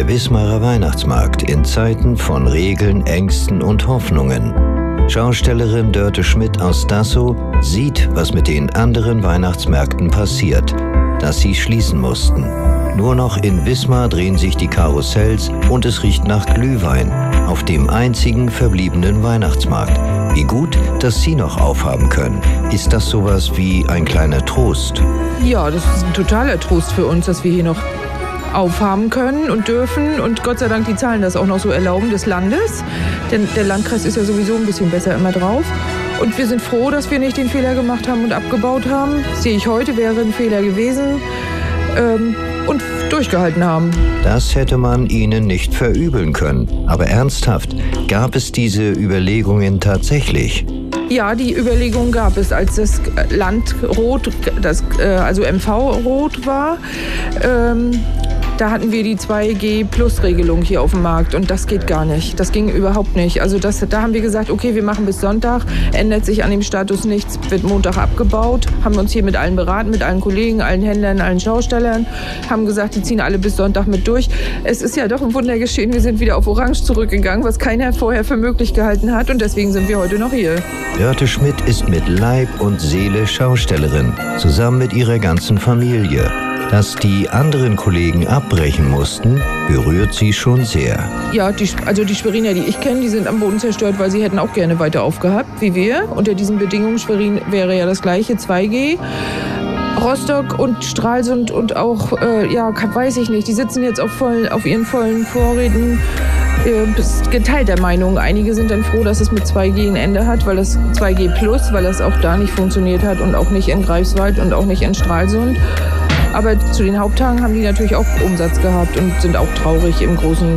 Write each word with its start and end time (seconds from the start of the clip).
Der 0.00 0.08
Wismarer 0.08 0.62
Weihnachtsmarkt 0.62 1.42
in 1.42 1.62
Zeiten 1.62 2.16
von 2.16 2.46
Regeln, 2.46 3.04
Ängsten 3.04 3.60
und 3.60 3.86
Hoffnungen. 3.86 4.54
Schaustellerin 5.10 5.92
Dörte 5.92 6.24
Schmidt 6.24 6.58
aus 6.58 6.86
Dassow 6.86 7.36
sieht, 7.60 8.08
was 8.14 8.32
mit 8.32 8.48
den 8.48 8.70
anderen 8.70 9.22
Weihnachtsmärkten 9.22 10.10
passiert, 10.10 10.74
dass 11.20 11.40
sie 11.40 11.54
schließen 11.54 12.00
mussten. 12.00 12.46
Nur 12.96 13.14
noch 13.14 13.36
in 13.42 13.66
Wismar 13.66 14.08
drehen 14.08 14.38
sich 14.38 14.56
die 14.56 14.68
Karussells 14.68 15.50
und 15.68 15.84
es 15.84 16.02
riecht 16.02 16.24
nach 16.24 16.46
Glühwein 16.46 17.12
auf 17.46 17.62
dem 17.64 17.90
einzigen 17.90 18.48
verbliebenen 18.48 19.22
Weihnachtsmarkt. 19.22 20.00
Wie 20.34 20.44
gut, 20.44 20.78
dass 21.00 21.20
Sie 21.20 21.34
noch 21.34 21.60
aufhaben 21.60 22.08
können. 22.08 22.40
Ist 22.72 22.94
das 22.94 23.06
sowas 23.06 23.54
wie 23.54 23.84
ein 23.86 24.06
kleiner 24.06 24.42
Trost? 24.46 25.02
Ja, 25.44 25.70
das 25.70 25.84
ist 25.94 26.06
ein 26.06 26.14
totaler 26.14 26.58
Trost 26.58 26.90
für 26.92 27.04
uns, 27.04 27.26
dass 27.26 27.44
wir 27.44 27.52
hier 27.52 27.64
noch 27.64 27.82
aufhaben 28.52 29.10
können 29.10 29.50
und 29.50 29.68
dürfen 29.68 30.20
und 30.20 30.42
Gott 30.42 30.58
sei 30.58 30.68
Dank 30.68 30.86
die 30.86 30.96
Zahlen 30.96 31.22
das 31.22 31.36
auch 31.36 31.46
noch 31.46 31.58
so 31.58 31.70
erlauben 31.70 32.10
des 32.10 32.26
Landes. 32.26 32.82
Denn 33.30 33.48
der 33.56 33.64
Landkreis 33.64 34.04
ist 34.04 34.16
ja 34.16 34.24
sowieso 34.24 34.56
ein 34.56 34.66
bisschen 34.66 34.90
besser 34.90 35.14
immer 35.14 35.32
drauf. 35.32 35.64
Und 36.20 36.36
wir 36.36 36.46
sind 36.46 36.60
froh, 36.60 36.90
dass 36.90 37.10
wir 37.10 37.18
nicht 37.18 37.36
den 37.36 37.48
Fehler 37.48 37.74
gemacht 37.74 38.08
haben 38.08 38.24
und 38.24 38.32
abgebaut 38.32 38.86
haben. 38.86 39.24
Sehe 39.34 39.56
ich 39.56 39.66
heute, 39.66 39.96
wäre 39.96 40.20
ein 40.20 40.32
Fehler 40.32 40.62
gewesen. 40.62 41.20
Ähm, 41.96 42.36
und 42.66 42.82
durchgehalten 43.10 43.64
haben. 43.64 43.90
Das 44.22 44.54
hätte 44.54 44.76
man 44.76 45.06
ihnen 45.06 45.46
nicht 45.46 45.74
verübeln 45.74 46.32
können. 46.32 46.68
Aber 46.86 47.06
ernsthaft, 47.06 47.74
gab 48.06 48.36
es 48.36 48.52
diese 48.52 48.92
Überlegungen 48.92 49.80
tatsächlich? 49.80 50.64
Ja, 51.08 51.34
die 51.34 51.52
Überlegung 51.52 52.12
gab 52.12 52.36
es, 52.36 52.52
als 52.52 52.76
das 52.76 53.00
Land 53.30 53.74
rot, 53.82 54.30
das, 54.62 54.84
äh, 55.00 55.06
also 55.06 55.42
MV 55.42 55.68
rot 56.04 56.46
war. 56.46 56.78
Ähm, 57.42 57.90
da 58.60 58.70
hatten 58.70 58.92
wir 58.92 59.02
die 59.02 59.16
2G-Plus-Regelung 59.16 60.60
hier 60.60 60.82
auf 60.82 60.90
dem 60.90 61.00
Markt 61.00 61.34
und 61.34 61.50
das 61.50 61.66
geht 61.66 61.86
gar 61.86 62.04
nicht. 62.04 62.38
Das 62.38 62.52
ging 62.52 62.68
überhaupt 62.68 63.16
nicht. 63.16 63.40
Also 63.40 63.58
das, 63.58 63.82
da 63.88 64.02
haben 64.02 64.12
wir 64.12 64.20
gesagt, 64.20 64.50
okay, 64.50 64.74
wir 64.74 64.82
machen 64.82 65.06
bis 65.06 65.18
Sonntag, 65.18 65.62
ändert 65.94 66.26
sich 66.26 66.44
an 66.44 66.50
dem 66.50 66.60
Status 66.60 67.04
nichts, 67.04 67.38
wird 67.48 67.62
Montag 67.62 67.96
abgebaut, 67.96 68.66
haben 68.84 68.96
uns 68.96 69.12
hier 69.12 69.22
mit 69.22 69.34
allen 69.34 69.56
beraten, 69.56 69.88
mit 69.88 70.02
allen 70.02 70.20
Kollegen, 70.20 70.60
allen 70.60 70.82
Händlern, 70.82 71.22
allen 71.22 71.40
Schaustellern, 71.40 72.04
haben 72.50 72.66
gesagt, 72.66 72.96
die 72.96 73.02
ziehen 73.02 73.20
alle 73.20 73.38
bis 73.38 73.56
Sonntag 73.56 73.86
mit 73.86 74.06
durch. 74.06 74.28
Es 74.62 74.82
ist 74.82 74.94
ja 74.94 75.08
doch 75.08 75.22
ein 75.22 75.32
Wunder 75.32 75.58
geschehen, 75.58 75.94
wir 75.94 76.02
sind 76.02 76.20
wieder 76.20 76.36
auf 76.36 76.46
Orange 76.46 76.84
zurückgegangen, 76.84 77.44
was 77.44 77.58
keiner 77.58 77.94
vorher 77.94 78.24
für 78.24 78.36
möglich 78.36 78.74
gehalten 78.74 79.14
hat 79.14 79.30
und 79.30 79.40
deswegen 79.40 79.72
sind 79.72 79.88
wir 79.88 79.98
heute 79.98 80.18
noch 80.18 80.32
hier. 80.32 80.56
Dörte 80.98 81.26
Schmidt 81.26 81.60
ist 81.62 81.88
mit 81.88 82.06
Leib 82.08 82.48
und 82.60 82.78
Seele 82.78 83.26
Schaustellerin, 83.26 84.12
zusammen 84.36 84.76
mit 84.76 84.92
ihrer 84.92 85.18
ganzen 85.18 85.56
Familie. 85.56 86.49
Dass 86.68 86.94
die 86.94 87.28
anderen 87.28 87.76
Kollegen 87.76 88.26
abbrechen 88.26 88.88
mussten, 88.88 89.40
berührt 89.68 90.14
sie 90.14 90.32
schon 90.32 90.64
sehr. 90.64 91.08
Ja, 91.32 91.50
die, 91.52 91.68
also 91.86 92.04
die 92.04 92.14
Schweriner, 92.14 92.54
die 92.54 92.60
ich 92.60 92.80
kenne, 92.80 93.00
die 93.00 93.08
sind 93.08 93.26
am 93.26 93.40
Boden 93.40 93.58
zerstört, 93.58 93.98
weil 93.98 94.10
sie 94.10 94.22
hätten 94.22 94.38
auch 94.38 94.52
gerne 94.52 94.78
weiter 94.78 95.02
aufgehabt, 95.02 95.60
wie 95.60 95.74
wir. 95.74 96.08
Unter 96.10 96.34
diesen 96.34 96.58
Bedingungen, 96.58 96.98
Schwerin 96.98 97.40
wäre 97.50 97.76
ja 97.76 97.86
das 97.86 98.02
gleiche, 98.02 98.34
2G. 98.34 98.98
Rostock 100.00 100.58
und 100.58 100.84
Stralsund 100.84 101.50
und 101.50 101.76
auch, 101.76 102.20
äh, 102.20 102.52
ja, 102.52 102.72
weiß 102.72 103.16
ich 103.18 103.28
nicht, 103.28 103.48
die 103.48 103.52
sitzen 103.52 103.82
jetzt 103.82 104.00
auf, 104.00 104.10
voll, 104.10 104.48
auf 104.48 104.64
ihren 104.64 104.84
vollen 104.84 105.26
Vorräten 105.26 106.00
äh, 106.64 107.30
geteilter 107.30 107.80
Meinung. 107.80 108.18
Einige 108.18 108.54
sind 108.54 108.70
dann 108.70 108.84
froh, 108.84 109.02
dass 109.02 109.20
es 109.20 109.30
mit 109.30 109.44
2G 109.44 109.88
ein 109.88 109.96
Ende 109.96 110.26
hat, 110.26 110.46
weil 110.46 110.56
das 110.56 110.78
2G 110.94 111.34
Plus, 111.38 111.72
weil 111.72 111.84
das 111.84 112.00
auch 112.00 112.16
da 112.20 112.36
nicht 112.36 112.52
funktioniert 112.52 113.02
hat 113.02 113.20
und 113.20 113.34
auch 113.34 113.50
nicht 113.50 113.68
in 113.68 113.82
Greifswald 113.82 114.38
und 114.38 114.52
auch 114.52 114.66
nicht 114.66 114.82
in 114.82 114.94
Stralsund. 114.94 115.58
Aber 116.32 116.58
zu 116.72 116.84
den 116.84 116.98
Haupttagen 116.98 117.42
haben 117.42 117.54
die 117.54 117.62
natürlich 117.62 117.94
auch 117.96 118.06
Umsatz 118.24 118.60
gehabt 118.60 118.96
und 118.96 119.12
sind 119.20 119.36
auch 119.36 119.52
traurig 119.54 120.00
im 120.00 120.16
großen 120.16 120.54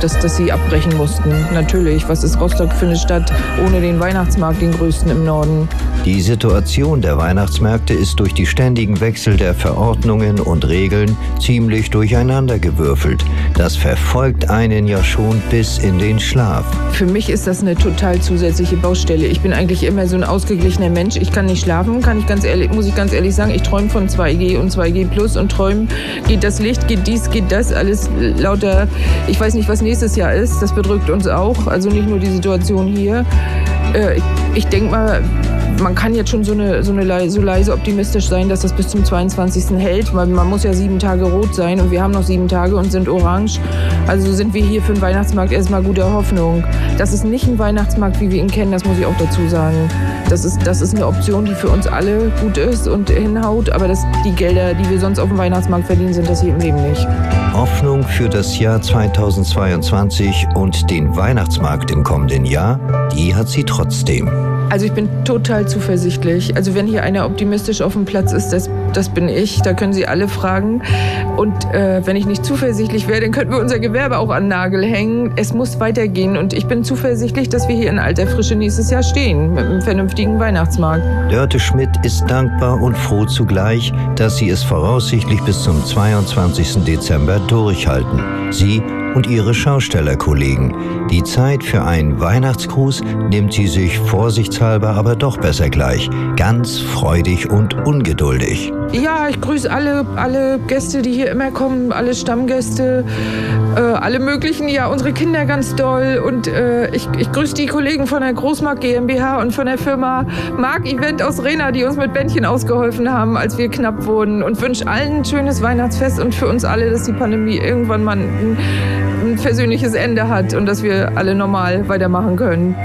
dass, 0.00 0.18
dass 0.18 0.36
sie 0.36 0.50
abbrechen 0.52 0.96
mussten. 0.96 1.30
Natürlich, 1.52 2.08
was 2.08 2.24
ist 2.24 2.38
Rostock 2.40 2.72
für 2.72 2.86
eine 2.86 2.96
Stadt 2.96 3.32
ohne 3.64 3.80
den 3.80 4.00
Weihnachtsmarkt, 4.00 4.60
den 4.60 4.72
größten 4.72 5.10
im 5.10 5.24
Norden? 5.24 5.68
Die 6.04 6.20
Situation 6.20 7.00
der 7.00 7.16
Weihnachtsmärkte 7.16 7.94
ist 7.94 8.20
durch 8.20 8.34
die 8.34 8.44
ständigen 8.44 9.00
Wechsel 9.00 9.38
der 9.38 9.54
Verordnungen 9.54 10.38
und 10.38 10.68
Regeln 10.68 11.16
ziemlich 11.40 11.90
durcheinandergewürfelt. 11.90 13.24
Das 13.54 13.74
verfolgt 13.76 14.50
einen 14.50 14.86
ja 14.86 15.02
schon 15.02 15.40
bis 15.50 15.78
in 15.78 15.98
den 15.98 16.20
Schlaf. 16.20 16.66
Für 16.92 17.06
mich 17.06 17.30
ist 17.30 17.46
das 17.46 17.62
eine 17.62 17.74
total 17.74 18.20
zusätzliche 18.20 18.76
Baustelle. 18.76 19.26
Ich 19.26 19.40
bin 19.40 19.52
eigentlich 19.54 19.82
immer 19.84 20.06
so 20.06 20.16
ein 20.16 20.24
ausgeglichener 20.24 20.90
Mensch. 20.90 21.16
Ich 21.16 21.32
kann 21.32 21.46
nicht 21.46 21.64
schlafen, 21.64 22.02
kann 22.02 22.18
ich 22.18 22.26
ganz 22.26 22.44
ehrlich, 22.44 22.70
muss 22.70 22.86
ich 22.86 22.94
ganz 22.94 23.12
ehrlich 23.12 23.34
sagen. 23.34 23.52
Ich 23.52 23.62
träume 23.62 23.88
von 23.88 24.08
2G 24.08 24.58
und 24.58 24.70
2G 24.70 25.08
Plus 25.08 25.36
und 25.36 25.50
träume, 25.50 25.86
geht 26.28 26.44
das 26.44 26.60
Licht, 26.60 26.86
geht 26.86 27.06
dies, 27.06 27.30
geht 27.30 27.50
das, 27.50 27.72
alles 27.72 28.10
lauter. 28.36 28.88
Ich 29.26 29.40
weiß 29.40 29.54
nicht, 29.54 29.68
was 29.68 29.80
nächstes 29.84 30.16
Jahr 30.16 30.34
ist. 30.34 30.60
Das 30.60 30.74
bedrückt 30.74 31.08
uns 31.10 31.28
auch. 31.28 31.66
Also 31.68 31.88
nicht 31.88 32.08
nur 32.08 32.18
die 32.18 32.30
Situation 32.30 32.88
hier. 32.88 33.24
Äh, 33.94 34.16
ich, 34.16 34.24
ich 34.54 34.66
denke 34.66 34.90
mal, 34.90 35.22
man 35.80 35.94
kann 35.94 36.14
jetzt 36.14 36.30
schon 36.30 36.44
so, 36.44 36.52
eine, 36.52 36.82
so, 36.82 36.92
eine, 36.92 37.30
so 37.30 37.40
leise 37.40 37.72
optimistisch 37.72 38.28
sein, 38.28 38.48
dass 38.48 38.60
das 38.60 38.72
bis 38.72 38.88
zum 38.88 39.04
22. 39.04 39.76
hält, 39.78 40.14
weil 40.14 40.26
man 40.26 40.48
muss 40.48 40.62
ja 40.64 40.72
sieben 40.72 40.98
Tage 40.98 41.24
rot 41.24 41.54
sein 41.54 41.80
und 41.80 41.90
wir 41.90 42.02
haben 42.02 42.12
noch 42.12 42.22
sieben 42.22 42.48
Tage 42.48 42.76
und 42.76 42.90
sind 42.90 43.08
orange. 43.08 43.60
Also 44.06 44.32
sind 44.32 44.54
wir 44.54 44.64
hier 44.64 44.82
für 44.82 44.94
den 44.94 45.02
Weihnachtsmarkt 45.02 45.52
erstmal 45.52 45.82
guter 45.82 46.12
Hoffnung. 46.12 46.64
Das 46.98 47.12
ist 47.12 47.24
nicht 47.24 47.46
ein 47.46 47.58
Weihnachtsmarkt, 47.58 48.20
wie 48.20 48.30
wir 48.30 48.38
ihn 48.38 48.50
kennen, 48.50 48.72
das 48.72 48.84
muss 48.84 48.98
ich 48.98 49.06
auch 49.06 49.16
dazu 49.18 49.46
sagen. 49.48 49.90
Das 50.28 50.44
ist, 50.44 50.66
das 50.66 50.80
ist 50.80 50.94
eine 50.94 51.06
Option, 51.06 51.44
die 51.44 51.54
für 51.54 51.68
uns 51.68 51.86
alle 51.86 52.30
gut 52.40 52.56
ist 52.56 52.88
und 52.88 53.10
hinhaut, 53.10 53.70
aber 53.70 53.88
das, 53.88 54.00
die 54.24 54.32
Gelder, 54.32 54.74
die 54.74 54.88
wir 54.88 54.98
sonst 54.98 55.18
auf 55.18 55.28
dem 55.28 55.38
Weihnachtsmarkt 55.38 55.86
verdienen, 55.86 56.14
sind 56.14 56.28
das 56.28 56.40
hier 56.40 56.54
im 56.54 56.60
Leben 56.60 56.82
nicht. 56.88 57.06
Hoffnung 57.52 58.02
für 58.02 58.28
das 58.28 58.58
Jahr 58.58 58.80
2022 58.80 60.46
und 60.54 60.90
den 60.90 61.14
Weihnachtsmarkt 61.16 61.90
im 61.90 62.02
kommenden 62.02 62.44
Jahr, 62.44 62.80
die 63.14 63.34
hat 63.34 63.48
sie 63.48 63.64
trotzdem. 63.64 64.53
Also 64.70 64.86
ich 64.86 64.92
bin 64.92 65.08
total 65.24 65.68
zuversichtlich. 65.68 66.56
Also 66.56 66.74
wenn 66.74 66.86
hier 66.86 67.02
einer 67.02 67.26
optimistisch 67.26 67.80
auf 67.80 67.92
dem 67.92 68.04
Platz 68.04 68.32
ist, 68.32 68.50
das, 68.50 68.68
das 68.92 69.08
bin 69.08 69.28
ich. 69.28 69.62
Da 69.62 69.74
können 69.74 69.92
Sie 69.92 70.06
alle 70.06 70.28
fragen. 70.28 70.82
Und 71.36 71.52
äh, 71.72 72.00
wenn 72.04 72.16
ich 72.16 72.26
nicht 72.26 72.44
zuversichtlich 72.44 73.08
wäre, 73.08 73.20
dann 73.20 73.32
könnten 73.32 73.52
wir 73.52 73.60
unser 73.60 73.78
Gewerbe 73.78 74.18
auch 74.18 74.30
an 74.30 74.48
Nagel 74.48 74.84
hängen. 74.84 75.32
Es 75.36 75.52
muss 75.52 75.80
weitergehen. 75.80 76.36
Und 76.36 76.52
ich 76.52 76.66
bin 76.66 76.84
zuversichtlich, 76.84 77.48
dass 77.48 77.68
wir 77.68 77.76
hier 77.76 77.90
in 77.90 77.98
alter 77.98 78.26
Frische 78.26 78.54
nächstes 78.54 78.90
Jahr 78.90 79.02
stehen. 79.02 79.54
Mit 79.54 79.64
einem 79.64 79.82
vernünftigen 79.82 80.38
Weihnachtsmarkt. 80.38 81.02
Dörte 81.30 81.60
Schmidt 81.60 81.90
ist 82.02 82.24
dankbar 82.28 82.80
und 82.80 82.96
froh 82.96 83.24
zugleich, 83.24 83.92
dass 84.16 84.36
sie 84.36 84.48
es 84.48 84.62
voraussichtlich 84.62 85.40
bis 85.42 85.62
zum 85.62 85.84
22. 85.84 86.84
Dezember 86.84 87.38
durchhalten. 87.48 88.20
Sie 88.50 88.82
und 89.14 89.28
ihre 89.28 89.54
Schaustellerkollegen. 89.54 90.74
Die 91.10 91.22
Zeit 91.22 91.62
für 91.62 91.84
einen 91.84 92.20
Weihnachtsgruß 92.20 93.02
nimmt 93.30 93.52
sie 93.52 93.68
sich 93.68 93.98
vorsichtshalber 94.54 94.90
aber 94.90 95.16
doch 95.16 95.36
besser 95.38 95.68
gleich. 95.68 96.08
Ganz 96.36 96.78
freudig 96.78 97.50
und 97.50 97.74
ungeduldig. 97.86 98.72
Ja, 98.92 99.28
ich 99.28 99.40
grüße 99.40 99.70
alle, 99.70 100.06
alle 100.16 100.58
Gäste, 100.66 101.02
die 101.02 101.12
hier 101.12 101.30
immer 101.30 101.50
kommen, 101.50 101.92
alle 101.92 102.14
Stammgäste, 102.14 103.04
äh, 103.76 103.80
alle 103.80 104.20
möglichen, 104.20 104.68
ja, 104.68 104.86
unsere 104.86 105.12
Kinder 105.12 105.44
ganz 105.46 105.74
doll. 105.74 106.22
Und 106.24 106.46
äh, 106.46 106.94
ich, 106.94 107.08
ich 107.18 107.32
grüße 107.32 107.54
die 107.54 107.66
Kollegen 107.66 108.06
von 108.06 108.20
der 108.20 108.32
Großmarkt 108.32 108.80
GmbH 108.80 109.40
und 109.40 109.52
von 109.52 109.66
der 109.66 109.78
Firma 109.78 110.24
Mark 110.56 110.86
Event 110.86 111.22
aus 111.22 111.42
Rena, 111.42 111.72
die 111.72 111.84
uns 111.84 111.96
mit 111.96 112.12
Bändchen 112.12 112.44
ausgeholfen 112.44 113.10
haben, 113.10 113.36
als 113.36 113.58
wir 113.58 113.68
knapp 113.68 114.06
wurden. 114.06 114.42
Und 114.42 114.60
wünsche 114.60 114.86
allen 114.86 115.18
ein 115.18 115.24
schönes 115.24 115.62
Weihnachtsfest 115.62 116.20
und 116.20 116.34
für 116.34 116.46
uns 116.46 116.64
alle, 116.64 116.90
dass 116.90 117.04
die 117.04 117.12
Pandemie 117.12 117.56
irgendwann 117.56 118.04
mal 118.04 118.18
ein, 118.18 118.56
ein 119.24 119.36
persönliches 119.36 119.94
Ende 119.94 120.28
hat 120.28 120.54
und 120.54 120.66
dass 120.66 120.82
wir 120.82 121.16
alle 121.16 121.34
normal 121.34 121.88
weitermachen 121.88 122.36
können. 122.36 122.76